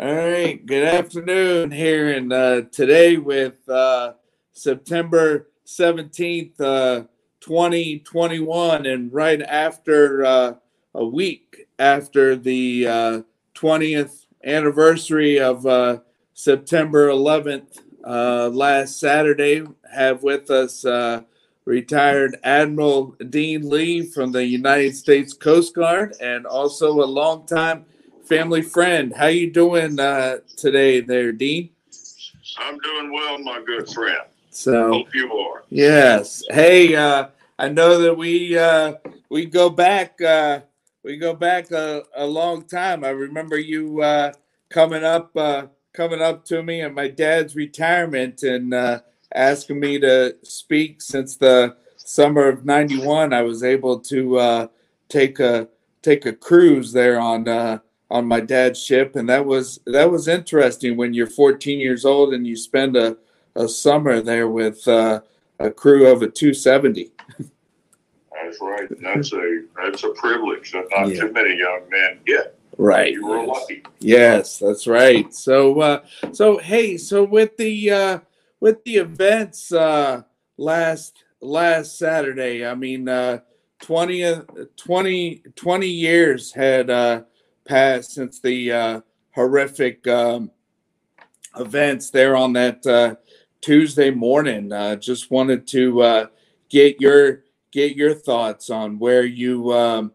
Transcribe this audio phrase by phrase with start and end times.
[0.00, 0.64] All right.
[0.64, 4.14] Good afternoon here and uh, today with uh,
[4.50, 7.02] September 17th, uh,
[7.40, 10.54] 2021, and right after uh,
[10.94, 13.22] a week after the uh,
[13.54, 15.98] 20th anniversary of uh,
[16.32, 21.20] September 11th, uh, last Saturday, have with us uh,
[21.66, 27.84] retired Admiral Dean Lee from the United States Coast Guard and also a longtime
[28.30, 29.12] family friend.
[29.12, 31.70] How you doing uh, today, there, Dean?
[32.58, 34.22] I'm doing well, my good friend.
[34.50, 35.64] So Hope you are.
[35.68, 37.26] yes, hey, uh,
[37.58, 38.94] I know that we uh,
[39.30, 40.60] we go back uh,
[41.02, 43.02] we go back a, a long time.
[43.02, 44.32] I remember you uh,
[44.68, 49.00] coming up uh, coming up to me at my dad's retirement and uh,
[49.34, 51.02] asking me to speak.
[51.02, 54.66] Since the summer of '91, I was able to uh,
[55.08, 55.68] take a
[56.00, 57.78] take a cruise there on uh,
[58.10, 60.96] on my dad's ship, and that was that was interesting.
[60.96, 63.16] When you're 14 years old and you spend a,
[63.54, 65.20] a summer there with uh,
[65.58, 67.10] a crew of a 270.
[68.32, 68.88] That's right.
[69.00, 71.20] That's a that's a privilege that not Yeah.
[71.20, 72.58] too many young men get.
[72.78, 73.12] Right.
[73.12, 73.48] You were yes.
[73.48, 73.82] lucky.
[74.00, 75.32] Yes, that's right.
[75.34, 76.00] So uh
[76.32, 78.18] so hey, so with the uh
[78.58, 80.22] with the events uh
[80.56, 83.40] last last Saturday, I mean uh
[83.82, 84.24] 20
[84.76, 87.22] 20 20 years had uh
[87.66, 89.00] passed since the uh
[89.34, 90.50] horrific um
[91.58, 93.14] events there on that uh
[93.60, 94.72] Tuesday morning.
[94.72, 96.26] Uh just wanted to uh
[96.68, 100.12] get your get your thoughts on where you um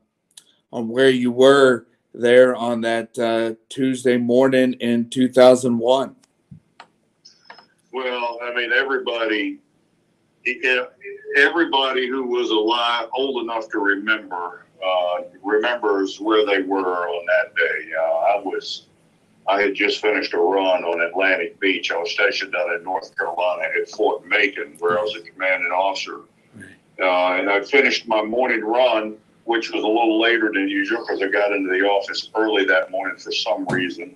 [0.71, 6.15] on where you were there on that uh, Tuesday morning in 2001.
[7.91, 9.59] Well, I mean, everybody,
[11.37, 17.55] everybody who was alive, old enough to remember, uh, remembers where they were on that
[17.55, 17.91] day.
[17.97, 18.86] Uh, I was,
[19.47, 21.92] I had just finished a run on Atlantic Beach.
[21.92, 25.72] I was stationed down in North Carolina at Fort Macon, where I was a commanding
[25.72, 26.21] officer.
[27.02, 31.21] Uh, and I finished my morning run, which was a little later than usual because
[31.21, 34.15] I got into the office early that morning for some reason.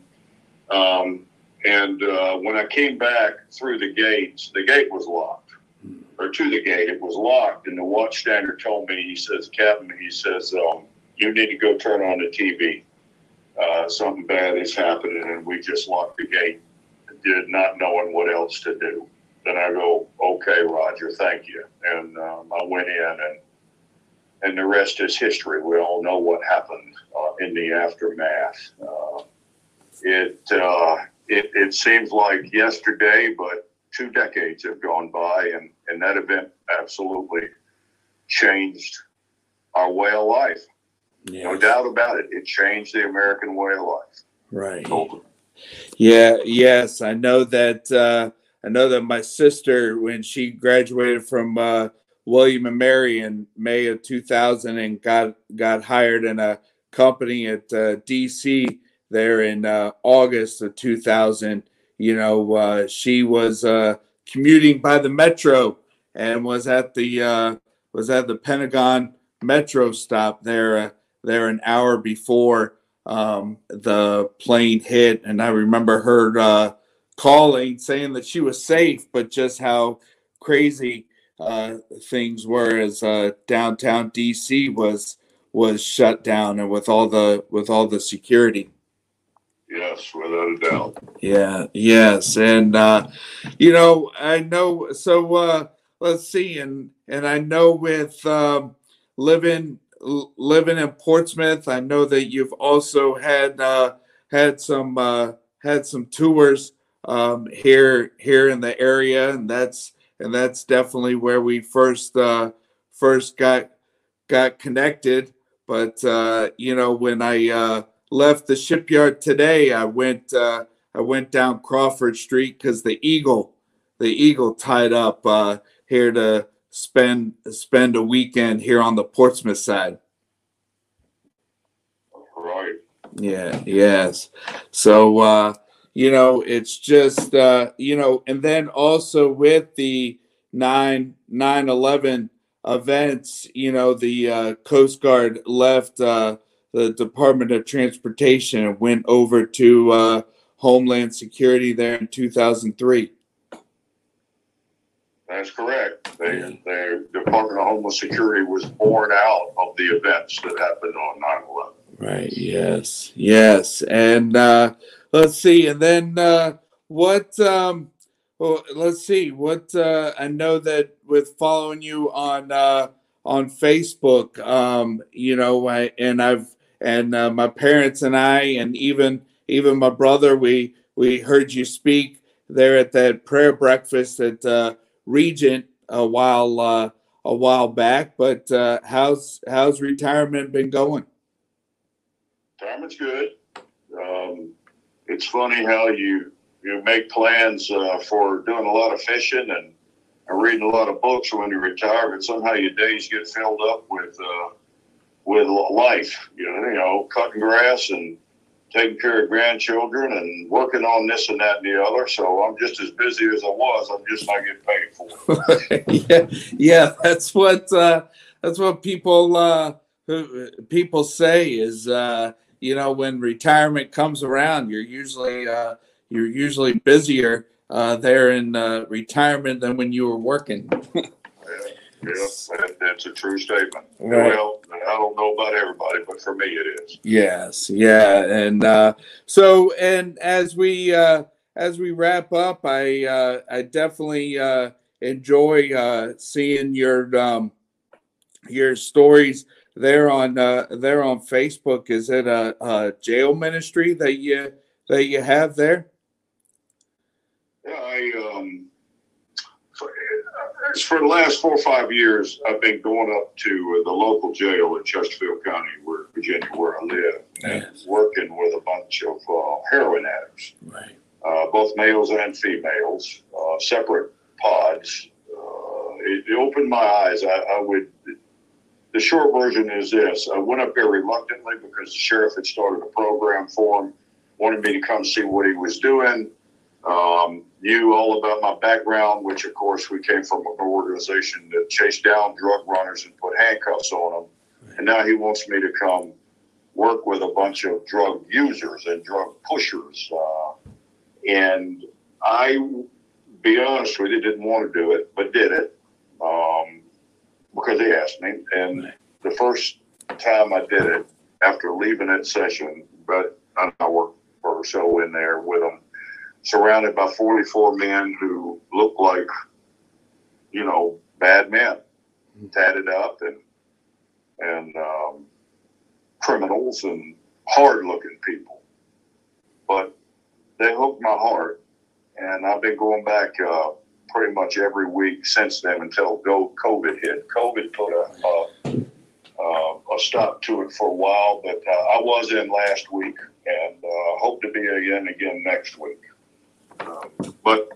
[0.71, 1.25] Um,
[1.65, 5.48] and uh, when I came back through the gates, the gate was locked,
[6.19, 7.67] or to the gate, it was locked.
[7.67, 10.83] And the watchstander told me, he says, Captain, he says, um,
[11.15, 12.83] you need to go turn on the TV.
[13.61, 16.61] Uh, something bad is happening, and we just locked the gate,
[17.23, 19.07] did not knowing what else to do.
[19.45, 21.65] Then I go, okay, Roger, thank you.
[21.83, 23.39] And um, I went in, and
[24.41, 25.61] and the rest is history.
[25.61, 28.71] We all know what happened uh, in the aftermath.
[28.81, 29.23] Uh,
[30.03, 30.97] it, uh,
[31.27, 33.68] it it seems like yesterday, but
[33.99, 36.49] two decades have gone by, and and that event
[36.79, 37.41] absolutely
[38.27, 38.97] changed
[39.75, 40.61] our way of life.
[41.29, 42.27] No doubt about it.
[42.31, 44.23] It changed the American way of life.
[44.51, 44.87] Right.
[45.97, 46.37] Yeah.
[46.45, 47.91] Yes, I know that.
[47.91, 48.31] Uh,
[48.65, 51.89] I know that my sister, when she graduated from uh,
[52.25, 56.59] William and Mary in May of 2000, and got got hired in a
[56.91, 58.79] company at uh, DC
[59.09, 61.63] there in uh, August of 2000.
[61.99, 63.95] You know, uh, she was uh,
[64.25, 65.77] commuting by the metro
[66.15, 67.55] and was at the uh,
[67.91, 70.89] was at the Pentagon metro stop there uh,
[71.25, 76.71] there an hour before um, the plane hit, and I remember her uh,
[77.17, 79.99] calling saying that she was safe, but just how
[80.39, 81.05] crazy
[81.37, 83.01] uh, things were as
[83.45, 85.17] downtown DC was
[85.51, 88.71] was shut down, and with all the with all the security.
[89.69, 90.97] Yes, without a doubt.
[91.21, 93.07] Yeah, yes, and uh,
[93.59, 94.91] you know, I know.
[94.93, 95.67] So uh,
[95.99, 98.75] let's see, and and I know with um,
[99.15, 103.95] living living in Portsmouth, I know that you've also had uh,
[104.31, 106.71] had some uh, had some tours
[107.05, 112.51] um, here here in the area, and that's and that's definitely where we first uh,
[112.91, 113.69] first got
[114.27, 115.33] got connected.
[115.67, 121.01] But uh, you know, when I uh, left the shipyard today, I went uh, I
[121.01, 123.53] went down Crawford Street because the Eagle
[123.99, 129.57] the Eagle tied up uh, here to spend spend a weekend here on the Portsmouth
[129.57, 129.99] side.
[132.35, 132.75] Right.
[133.15, 134.29] Yeah, yes.
[134.71, 135.53] So uh,
[135.93, 140.19] you know, it's just uh, you know, and then also with the
[140.53, 142.29] 9 9/11
[142.65, 146.37] events, you know, the uh, Coast Guard left uh,
[146.73, 150.21] the Department of Transportation and went over to uh,
[150.57, 153.11] Homeland Security there in 2003.
[155.27, 156.17] That's correct.
[156.17, 156.49] They, Yeah.
[156.65, 161.43] the Department of Homeland Security was born out of the events that happened on 9
[161.49, 161.73] 11.
[161.97, 162.33] Right.
[162.35, 163.11] Yes.
[163.15, 163.81] Yes.
[163.83, 164.73] And uh,
[165.11, 166.57] let's see, and then uh,
[166.87, 167.37] what?
[167.39, 167.91] Um,
[168.39, 169.31] well, let's see.
[169.31, 172.87] What uh, I know that with following you on uh,
[173.25, 176.47] on Facebook, um, you know, I, and I've
[176.81, 181.65] and uh, my parents and I, and even even my brother, we we heard you
[181.65, 186.89] speak there at that prayer breakfast at uh, Regent a while uh,
[187.25, 188.15] a while back.
[188.17, 191.05] But uh, how's how's retirement been going?
[192.61, 193.29] Retirement's good.
[193.97, 194.51] Um,
[195.07, 196.31] it's funny how you
[196.63, 199.73] you make plans uh, for doing a lot of fishing and,
[200.27, 203.61] and reading a lot of books when you retire, but somehow your days get filled
[203.61, 204.49] up with uh,
[205.25, 206.29] with life.
[206.35, 208.17] You know, you know, cutting grass and
[208.71, 212.07] taking care of grandchildren and working on this and that and the other.
[212.07, 213.89] So I'm just as busy as I was.
[213.91, 215.07] I'm just not getting paid for
[215.69, 215.83] it.
[216.09, 218.05] yeah, yeah, that's what uh,
[218.41, 219.73] that's what people uh,
[220.69, 225.75] people say is uh, you know when retirement comes around, you're usually uh,
[226.09, 230.69] you're usually busier uh, there in uh, retirement than when you were working.
[232.03, 233.85] yeah, yeah that, that's a true statement.
[233.99, 234.29] Right.
[234.29, 236.99] Well, I don't know about everybody, but for me, it is.
[237.03, 238.93] Yes, yeah, and uh,
[239.25, 241.23] so and as we uh,
[241.55, 247.51] as we wrap up, I uh, I definitely uh, enjoy uh, seeing your um,
[248.49, 251.89] your stories there on uh, there on Facebook.
[251.89, 254.53] Is it a, a jail ministry that you
[254.87, 255.87] that you have there?
[257.65, 258.58] Yeah, I um,
[260.77, 264.75] for the last four or five years, I've been going up to the local jail
[264.75, 269.55] in Chesterfield County, where Virginia, where I live, and working with a bunch of uh,
[269.71, 270.97] heroin addicts, right?
[271.25, 275.09] Uh, both males and females, uh, separate pods.
[275.29, 277.23] Uh, it, it, opened my eyes.
[277.23, 277.91] I, I would.
[278.93, 282.83] The short version is this: I went up there reluctantly because the sheriff had started
[282.83, 283.93] a program for him,
[284.37, 286.31] wanted me to come see what he was doing
[286.85, 291.69] um, knew all about my background, which of course we came from an organization that
[291.69, 294.75] chased down drug runners and put handcuffs on them.
[294.77, 296.13] And now he wants me to come
[296.75, 300.09] work with a bunch of drug users and drug pushers.
[300.11, 300.69] Uh,
[301.27, 301.83] and
[302.23, 302.57] I,
[303.41, 305.77] be honest with you, didn't want to do it, but did it
[306.21, 306.81] um,
[307.53, 308.35] because he asked me.
[308.53, 309.79] And the first
[310.17, 311.09] time I did it,
[311.41, 315.79] after leaving that session, but I worked for so in there with them
[316.43, 319.27] surrounded by 44 men who look like,
[320.51, 321.77] you know, bad men,
[322.37, 322.47] mm-hmm.
[322.47, 323.37] tatted up and
[324.39, 325.25] and um,
[326.21, 327.15] criminals and
[327.47, 328.61] hard-looking people.
[329.67, 329.95] But
[330.57, 331.61] they hooked my heart,
[332.17, 333.71] and I've been going back uh,
[334.09, 337.27] pretty much every week since then until go COVID hit.
[337.27, 342.01] COVID put a, a, a, a stop to it for a while, but uh, I
[342.01, 346.01] was in last week and uh, hope to be again again next week.
[347.49, 347.69] But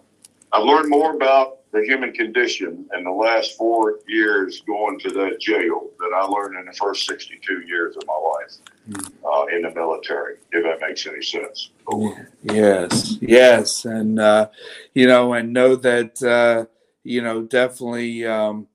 [0.52, 5.40] I've learned more about the human condition in the last four years going to that
[5.40, 9.26] jail that I learned in the first 62 years of my life hmm.
[9.26, 11.72] uh, in the military, if that makes any sense.
[12.44, 13.86] Yes, yes.
[13.86, 14.50] And, uh,
[14.94, 16.68] you know, and know that, uh,
[17.04, 18.68] you know, definitely, um,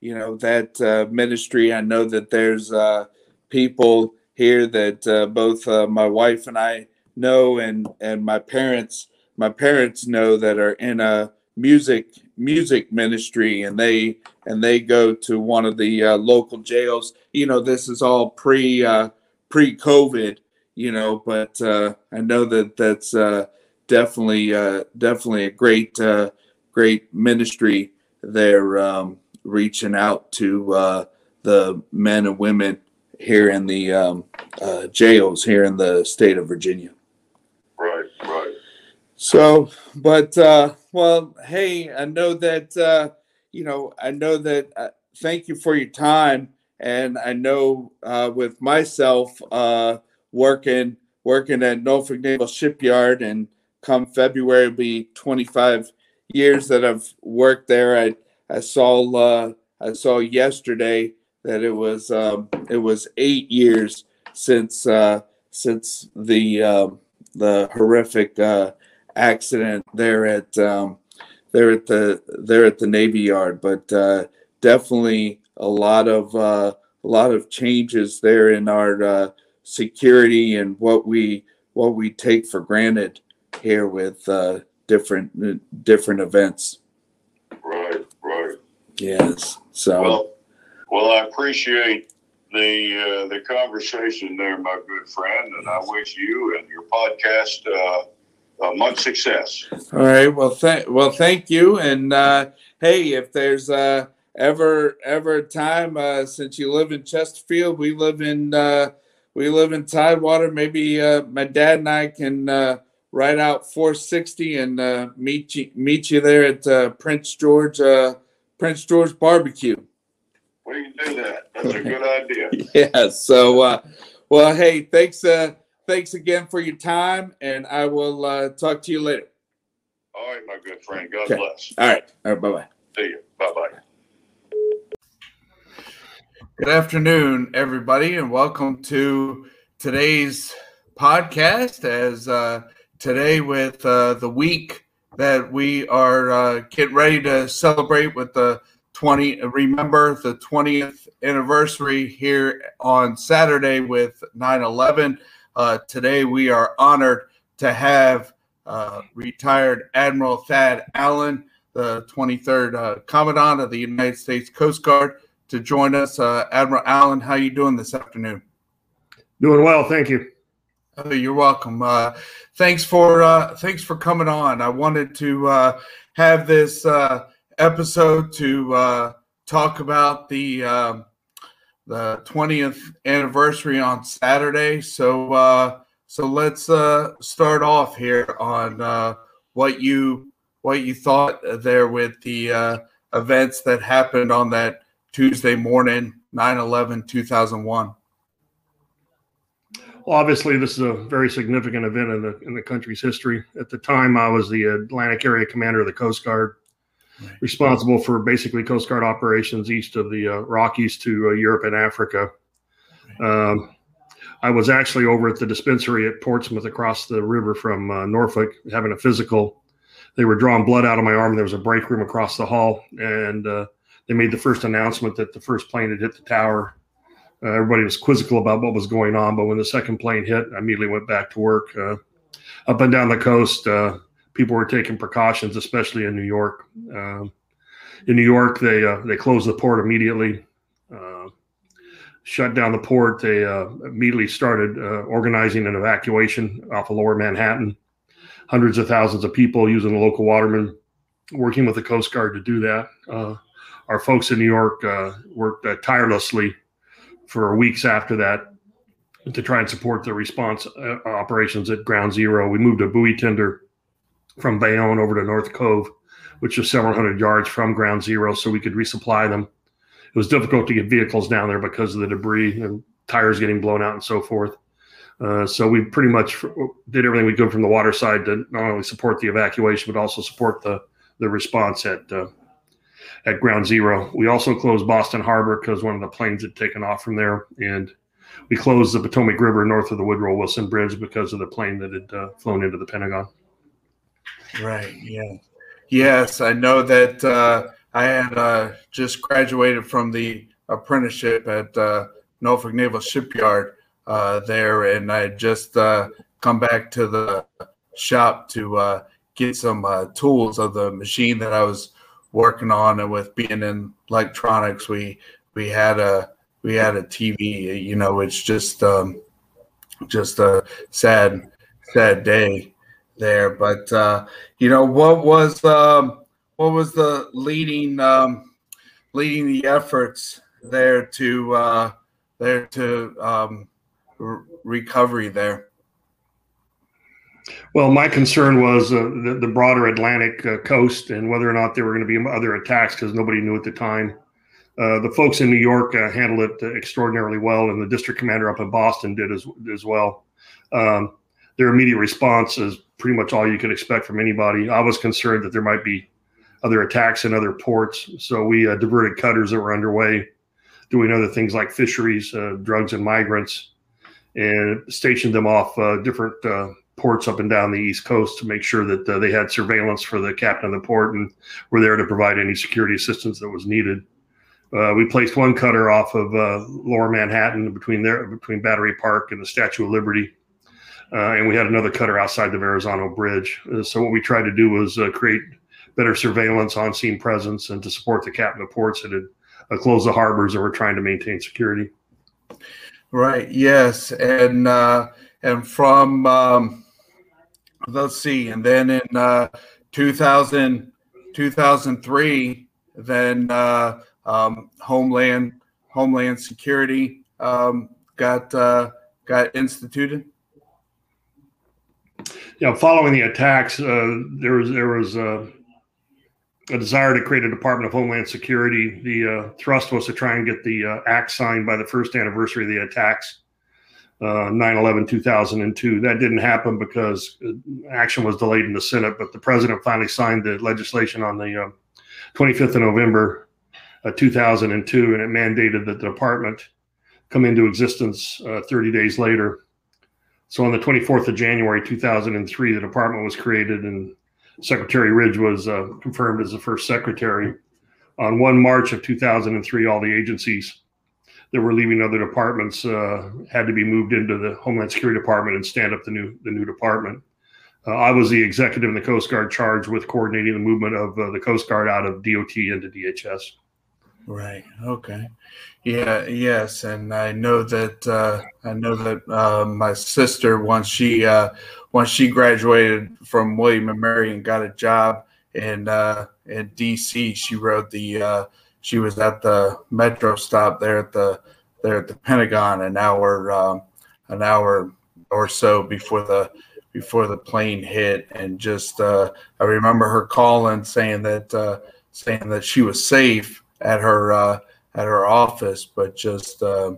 [0.00, 3.04] you know, that uh, ministry, I know that there's uh,
[3.50, 9.48] people here that uh, both my wife and I know and, and my parents my
[9.48, 15.40] parents know that are in a music music ministry and they and they go to
[15.40, 17.14] one of the uh, local jails.
[17.32, 19.10] You know this is all pre uh,
[19.48, 20.38] pre covid
[20.76, 23.46] you know but uh, i know that that's uh,
[23.88, 26.30] definitely uh, definitely a great uh,
[26.70, 27.90] great ministry
[28.22, 31.06] they're um, reaching out to
[31.42, 32.78] the men and women
[33.18, 34.24] here in the um,
[34.92, 36.90] jails here in the state of virginia
[39.16, 43.10] so, but uh, well, hey, I know that uh,
[43.52, 44.72] you know, I know that.
[44.76, 49.98] Uh, thank you for your time, and I know uh, with myself uh,
[50.32, 53.48] working working at Norfolk Naval Shipyard, and
[53.82, 55.90] come February will be 25
[56.28, 57.98] years that I've worked there.
[57.98, 58.16] I
[58.48, 61.12] I saw uh, I saw yesterday
[61.44, 65.20] that it was um, it was eight years since uh,
[65.50, 66.98] since the um,
[67.34, 68.72] the horrific uh,
[69.16, 70.98] accident there at um,
[71.52, 74.24] there at the there at the Navy Yard, but uh,
[74.60, 79.30] definitely a lot of uh, a lot of changes there in our uh,
[79.62, 83.20] security and what we what we take for granted
[83.62, 86.78] here with uh, different different events.
[87.64, 88.56] Right, right.
[88.98, 89.58] Yes.
[89.72, 90.02] So.
[90.02, 90.30] Well,
[90.90, 92.12] well, I appreciate
[92.52, 97.66] the uh, the conversation there, my good friend, and I wish you and your podcast
[97.66, 98.04] uh,
[98.60, 99.66] uh, much success.
[99.92, 100.28] All right.
[100.28, 101.78] Well, thank well, thank you.
[101.78, 107.04] And uh, hey, if there's uh, ever ever a time uh, since you live in
[107.04, 108.90] Chesterfield, we live in uh,
[109.34, 110.50] we live in Tidewater.
[110.50, 112.78] Maybe uh, my dad and I can uh,
[113.12, 118.14] ride out 460 and uh, meet you meet you there at uh, Prince George uh,
[118.58, 119.76] Prince George Barbecue.
[120.64, 121.50] We can do that.
[121.54, 122.50] That's a good idea.
[122.74, 123.08] Yeah.
[123.10, 123.82] So, uh,
[124.28, 125.24] well, hey, thanks.
[125.86, 129.28] Thanks again for your time, and I will uh, talk to you later.
[130.16, 131.08] All right, my good friend.
[131.12, 131.36] God Okay.
[131.36, 131.72] bless.
[131.78, 132.12] All right.
[132.24, 132.40] All right.
[132.42, 132.66] Bye bye.
[132.96, 133.20] See you.
[133.38, 133.68] Bye bye.
[136.58, 139.46] Good afternoon, everybody, and welcome to
[139.78, 140.52] today's
[140.98, 141.84] podcast.
[141.84, 142.62] As uh,
[142.98, 148.60] today, with uh, the week that we are uh, getting ready to celebrate with the
[148.94, 155.18] 20, remember the 20th anniversary here on Saturday with 9 11.
[155.56, 158.34] Uh, today, we are honored to have
[158.66, 165.14] uh, retired Admiral Thad Allen, the 23rd uh, Commandant of the United States Coast Guard
[165.48, 166.18] to join us.
[166.18, 168.42] Uh, Admiral Allen, how are you doing this afternoon?
[169.40, 170.30] Doing well, thank you.
[170.98, 171.80] Oh, you're welcome.
[171.80, 172.12] Uh,
[172.56, 174.60] thanks for uh, thanks for coming on.
[174.60, 175.80] I wanted to uh,
[176.14, 179.12] have this uh, episode to uh,
[179.46, 181.04] talk about the um
[181.86, 184.80] the 20th anniversary on Saturday.
[184.80, 189.14] So uh, so let's uh, start off here on uh,
[189.54, 192.78] what you what you thought there with the uh,
[193.14, 194.80] events that happened on that
[195.12, 197.94] Tuesday morning, 9-11, 2001.
[200.04, 203.44] Well, obviously, this is a very significant event in the in the country's history.
[203.58, 206.56] At the time, I was the Atlantic Area Commander of the Coast Guard,
[207.22, 207.32] Right.
[207.40, 211.74] responsible for basically Coast Guard operations east of the uh, Rockies to uh, Europe and
[211.74, 212.30] Africa.
[213.20, 213.74] Um,
[214.42, 218.50] I was actually over at the dispensary at Portsmouth across the river from uh, Norfolk
[218.70, 219.62] having a physical.
[220.16, 221.36] They were drawing blood out of my arm.
[221.36, 223.66] There was a break room across the hall, and uh,
[224.06, 226.76] they made the first announcement that the first plane had hit the tower.
[227.42, 230.46] Uh, everybody was quizzical about what was going on, but when the second plane hit,
[230.54, 231.76] I immediately went back to work.
[231.76, 231.96] Uh,
[232.66, 233.98] up and down the coast, uh,
[234.36, 236.66] people were taking precautions, especially in New York.
[236.94, 237.32] Um,
[238.06, 240.44] in New York, they uh, they closed the port immediately,
[240.94, 241.26] uh,
[242.22, 243.20] shut down the port.
[243.20, 247.76] They uh, immediately started uh, organizing an evacuation off of Lower Manhattan.
[248.48, 250.76] Hundreds of thousands of people using the local watermen,
[251.32, 252.88] working with the Coast Guard to do that.
[253.08, 253.34] Uh,
[253.88, 256.54] our folks in New York uh, worked tirelessly
[257.26, 258.52] for weeks after that
[259.32, 260.68] to try and support the response
[261.06, 262.48] operations at Ground Zero.
[262.48, 263.62] We moved a buoy tender
[264.38, 265.88] from Bayonne over to North Cove,
[266.40, 269.48] which was several hundred yards from Ground Zero, so we could resupply them.
[270.08, 273.60] It was difficult to get vehicles down there because of the debris and tires getting
[273.60, 274.56] blown out and so forth.
[275.20, 276.44] Uh, so we pretty much
[276.90, 279.98] did everything we could from the water side to not only support the evacuation but
[279.98, 280.80] also support the
[281.18, 282.26] the response at uh,
[283.24, 284.10] at Ground Zero.
[284.14, 287.46] We also closed Boston Harbor because one of the planes had taken off from there,
[287.58, 287.90] and
[288.50, 291.78] we closed the Potomac River north of the Woodrow Wilson Bridge because of the plane
[291.78, 293.28] that had uh, flown into the Pentagon.
[294.62, 294.94] Right.
[295.02, 295.36] Yeah.
[295.88, 302.08] Yes, I know that uh, I had uh, just graduated from the apprenticeship at uh,
[302.40, 303.74] Norfolk Naval Shipyard
[304.06, 306.08] uh, there, and I had just uh,
[306.40, 307.44] come back to the
[307.94, 309.02] shop to uh,
[309.36, 311.92] get some tools of the machine that I was
[312.32, 313.00] working on.
[313.00, 315.18] And with being in electronics, we
[315.54, 316.30] we had a
[316.62, 317.82] we had a TV.
[317.82, 319.20] You know, it's just um,
[320.08, 321.52] just a sad
[321.92, 322.74] sad day
[323.18, 323.50] there.
[323.50, 324.26] But uh,
[324.58, 326.24] you know, what was um,
[326.56, 328.54] what was the leading um,
[329.12, 331.92] leading the efforts there to uh,
[332.38, 333.68] there to um,
[334.64, 335.68] recovery there?
[337.74, 341.74] Well, my concern was uh, the, the broader Atlantic uh, coast and whether or not
[341.74, 344.18] there were going to be other attacks because nobody knew at the time.
[344.78, 348.50] Uh, the folks in New York uh, handled it extraordinarily well, and the district commander
[348.50, 350.24] up in Boston did as as well.
[350.72, 351.16] Um,
[351.56, 354.68] their immediate response is pretty much all you could expect from anybody.
[354.68, 356.08] I was concerned that there might be
[356.62, 360.28] other attacks in other ports, so we uh, diverted cutters that were underway,
[360.90, 363.70] doing other things like fisheries, uh, drugs, and migrants,
[364.34, 368.46] and stationed them off uh, different uh, ports up and down the East Coast to
[368.46, 371.32] make sure that uh, they had surveillance for the captain of the port and
[371.70, 374.02] were there to provide any security assistance that was needed.
[374.72, 376.32] Uh, we placed one cutter off of
[376.68, 380.32] Lower Manhattan between there between Battery Park and the Statue of Liberty,
[381.12, 383.60] uh, and we had another cutter outside the Verrazano Bridge.
[383.72, 385.42] Uh, so what we tried to do was uh, create
[385.96, 389.22] better surveillance, on-scene presence, and to support the captain of ports that had
[389.70, 391.90] uh, closed the harbors and were trying to maintain security.
[393.12, 393.50] Right.
[393.50, 395.08] Yes, and uh,
[395.42, 396.84] and from um,
[397.86, 399.48] let's see, and then in uh,
[399.92, 400.92] 2000,
[401.34, 405.52] 2003, then uh, um, Homeland
[405.88, 410.26] Homeland Security um, got got instituted.
[412.60, 415.46] Yeah, following the attacks, uh, there was there was uh,
[416.70, 419.00] a desire to create a Department of Homeland Security.
[419.02, 422.16] The uh, thrust was to try and get the uh, act signed by the first
[422.16, 423.42] anniversary of the attacks,
[424.20, 426.00] uh, 9 11 2002.
[426.00, 427.52] That didn't happen because uh,
[427.90, 431.72] action was delayed in the Senate, but the president finally signed the legislation on the
[432.34, 433.48] 25th uh, of November
[434.04, 436.68] uh, 2002, and it mandated that the department
[437.28, 439.65] come into existence 30 days later.
[440.48, 444.14] So on the 24th of January 2003, the department was created and
[444.62, 447.54] Secretary Ridge was uh, confirmed as the first secretary.
[448.18, 450.82] On 1 March of 2003, all the agencies
[451.52, 455.56] that were leaving other departments uh, had to be moved into the Homeland Security Department
[455.56, 457.22] and stand up the new the new department.
[457.86, 461.18] Uh, I was the executive in the Coast Guard charged with coordinating the movement of
[461.18, 463.42] uh, the Coast Guard out of DOT into DHS.
[464.26, 464.64] Right.
[464.84, 465.28] Okay.
[465.84, 466.26] Yeah.
[466.26, 466.82] Yes.
[466.82, 471.50] And I know that uh, I know that uh, my sister once she uh,
[471.92, 477.36] once she graduated from William and Mary and got a job in uh, in DC,
[477.36, 478.44] she rode the uh,
[478.80, 481.40] she was at the metro stop there at the
[481.84, 483.82] there at the Pentagon an hour um,
[484.28, 484.92] an hour
[485.30, 486.50] or so before the
[486.92, 489.30] before the plane hit and just uh,
[489.60, 491.78] I remember her calling saying that uh,
[492.10, 494.58] saying that she was safe at her uh,
[494.94, 496.94] at her office, but just uh,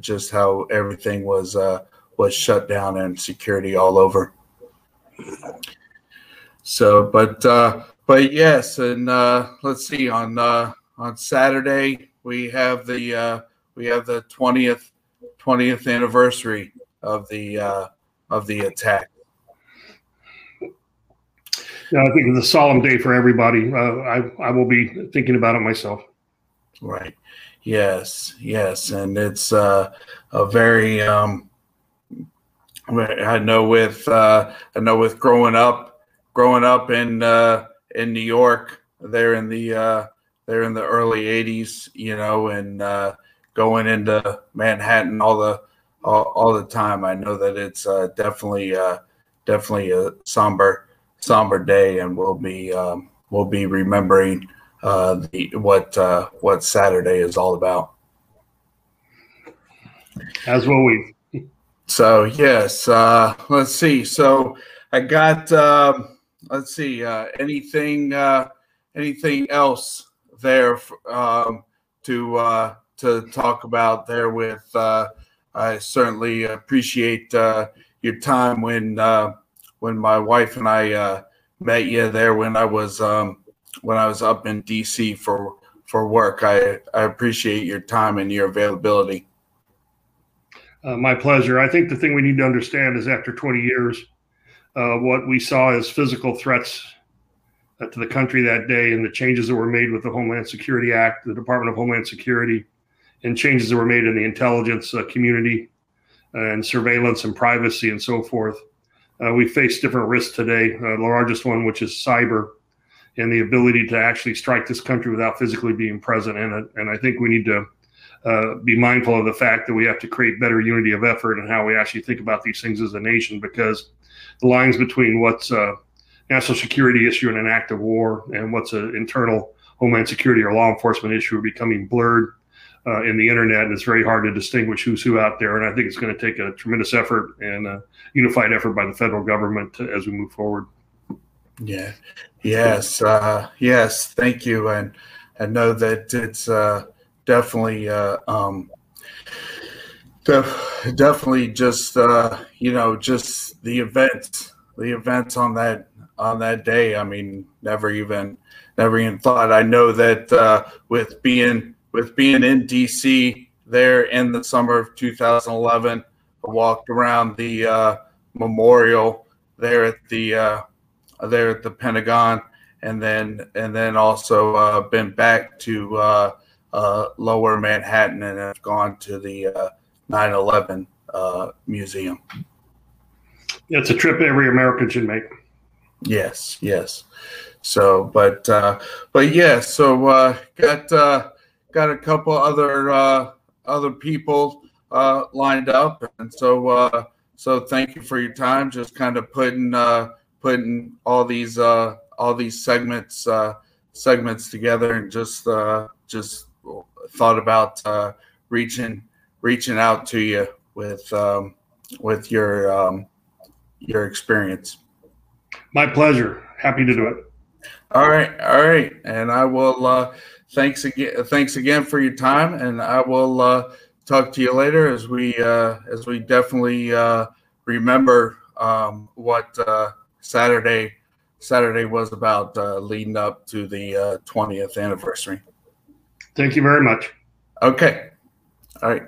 [0.00, 1.84] just how everything was uh,
[2.16, 4.32] was shut down and security all over.
[6.62, 12.86] So, but uh, but yes, and uh, let's see on uh, on Saturday we have
[12.86, 13.40] the uh,
[13.74, 14.92] we have the twentieth
[15.38, 16.72] twentieth anniversary
[17.02, 17.86] of the uh,
[18.28, 19.10] of the attack.
[21.90, 23.72] Yeah, I think it's a solemn day for everybody.
[23.72, 26.04] Uh, I I will be thinking about it myself.
[26.80, 27.14] Right.
[27.62, 28.34] Yes.
[28.40, 28.90] Yes.
[28.90, 29.92] And it's uh,
[30.32, 31.48] a very, um,
[32.88, 36.00] I know with, uh, I know with growing up,
[36.34, 40.06] growing up in, uh, in New York, there in the, uh,
[40.46, 43.14] there in the early 80s, you know, and uh,
[43.54, 45.60] going into Manhattan all the,
[46.02, 47.04] all, all the time.
[47.04, 48.98] I know that it's uh, definitely, uh,
[49.46, 50.88] definitely a somber,
[51.20, 54.48] somber day, and we'll be, um, we'll be remembering
[54.82, 57.92] uh, the what uh, what Saturday is all about.
[60.46, 61.14] As will we.
[61.86, 64.04] So yes, uh, let's see.
[64.04, 64.56] So
[64.92, 68.48] I got um, let's see uh, anything uh,
[68.94, 71.64] anything else there um,
[72.04, 74.64] to uh, to talk about there with.
[74.74, 75.08] Uh,
[75.54, 77.68] I certainly appreciate uh,
[78.02, 79.32] your time when uh,
[79.80, 81.22] when my wife and I uh,
[81.58, 83.39] met you there when I was um,
[83.82, 85.56] when I was up in DC for
[85.86, 86.44] for work.
[86.44, 89.26] I, I appreciate your time and your availability.
[90.84, 91.58] Uh, my pleasure.
[91.58, 94.04] I think the thing we need to understand is after 20 years,
[94.76, 96.86] uh, what we saw as physical threats
[97.80, 100.48] uh, to the country that day and the changes that were made with the Homeland
[100.48, 102.64] Security Act, the Department of Homeland Security,
[103.24, 105.68] and changes that were made in the intelligence uh, community
[106.32, 108.56] and surveillance and privacy and so forth.
[109.22, 110.76] Uh, we face different risks today.
[110.76, 112.50] Uh, the largest one, which is cyber,
[113.16, 116.64] and the ability to actually strike this country without physically being present in it.
[116.76, 117.66] And I think we need to
[118.24, 121.38] uh, be mindful of the fact that we have to create better unity of effort
[121.38, 123.90] and how we actually think about these things as a nation because
[124.40, 125.74] the lines between what's a
[126.28, 130.52] national security issue and an act of war and what's an internal homeland security or
[130.52, 132.34] law enforcement issue are becoming blurred
[132.86, 135.66] uh, in the internet and it's very hard to distinguish who's who out there and
[135.66, 137.82] i think it's going to take a tremendous effort and a
[138.14, 140.66] unified effort by the federal government to, as we move forward
[141.60, 141.92] yeah.
[142.42, 143.02] Yes.
[143.02, 144.12] Uh, yes.
[144.14, 144.68] Thank you.
[144.68, 144.92] And
[145.38, 146.84] I know that it's uh,
[147.26, 148.70] definitely, uh, um,
[150.24, 156.64] def- definitely just uh, you know just the events, the events on that on that
[156.64, 156.96] day.
[156.96, 158.36] I mean, never even
[158.78, 159.52] never even thought.
[159.52, 164.94] I know that uh, with being with being in DC there in the summer of
[164.96, 166.04] 2011,
[166.46, 167.96] I walked around the uh,
[168.34, 169.26] memorial
[169.58, 170.62] there at the uh,
[171.28, 172.42] there at the Pentagon,
[172.82, 176.32] and then and then also uh, been back to uh,
[176.72, 179.72] uh, Lower Manhattan and have gone to the
[180.10, 182.18] 9/11 uh, uh, museum.
[183.68, 185.24] It's a trip every American should make.
[186.02, 187.04] Yes, yes.
[187.62, 188.78] So, but uh,
[189.12, 190.88] but yeah, so got
[191.72, 192.90] got a couple other
[193.66, 197.04] other people uh, lined up, and so uh,
[197.36, 198.70] so thank you for your time.
[198.70, 203.54] Just kind of putting uh, putting all these uh, all these segments uh,
[203.92, 206.46] segments together, and just uh, just
[207.10, 208.12] thought about uh,
[208.48, 209.02] reaching
[209.42, 211.54] reaching out to you with um,
[212.00, 213.06] with your um,
[213.78, 214.78] your experience.
[215.74, 216.46] My pleasure.
[216.58, 217.24] Happy to do it.
[217.92, 219.86] All right, all right, and I will.
[219.86, 220.14] Uh,
[220.52, 221.24] thanks again.
[221.24, 223.72] Thanks again for your time, and I will uh,
[224.06, 227.26] talk to you later as we uh, as we definitely uh,
[227.64, 230.94] remember um, what uh, Saturday
[231.38, 235.40] Saturday was about uh, leading up to the uh, twentieth anniversary.
[236.34, 237.12] Thank you very much.
[237.62, 238.10] Okay,
[238.82, 239.02] all right.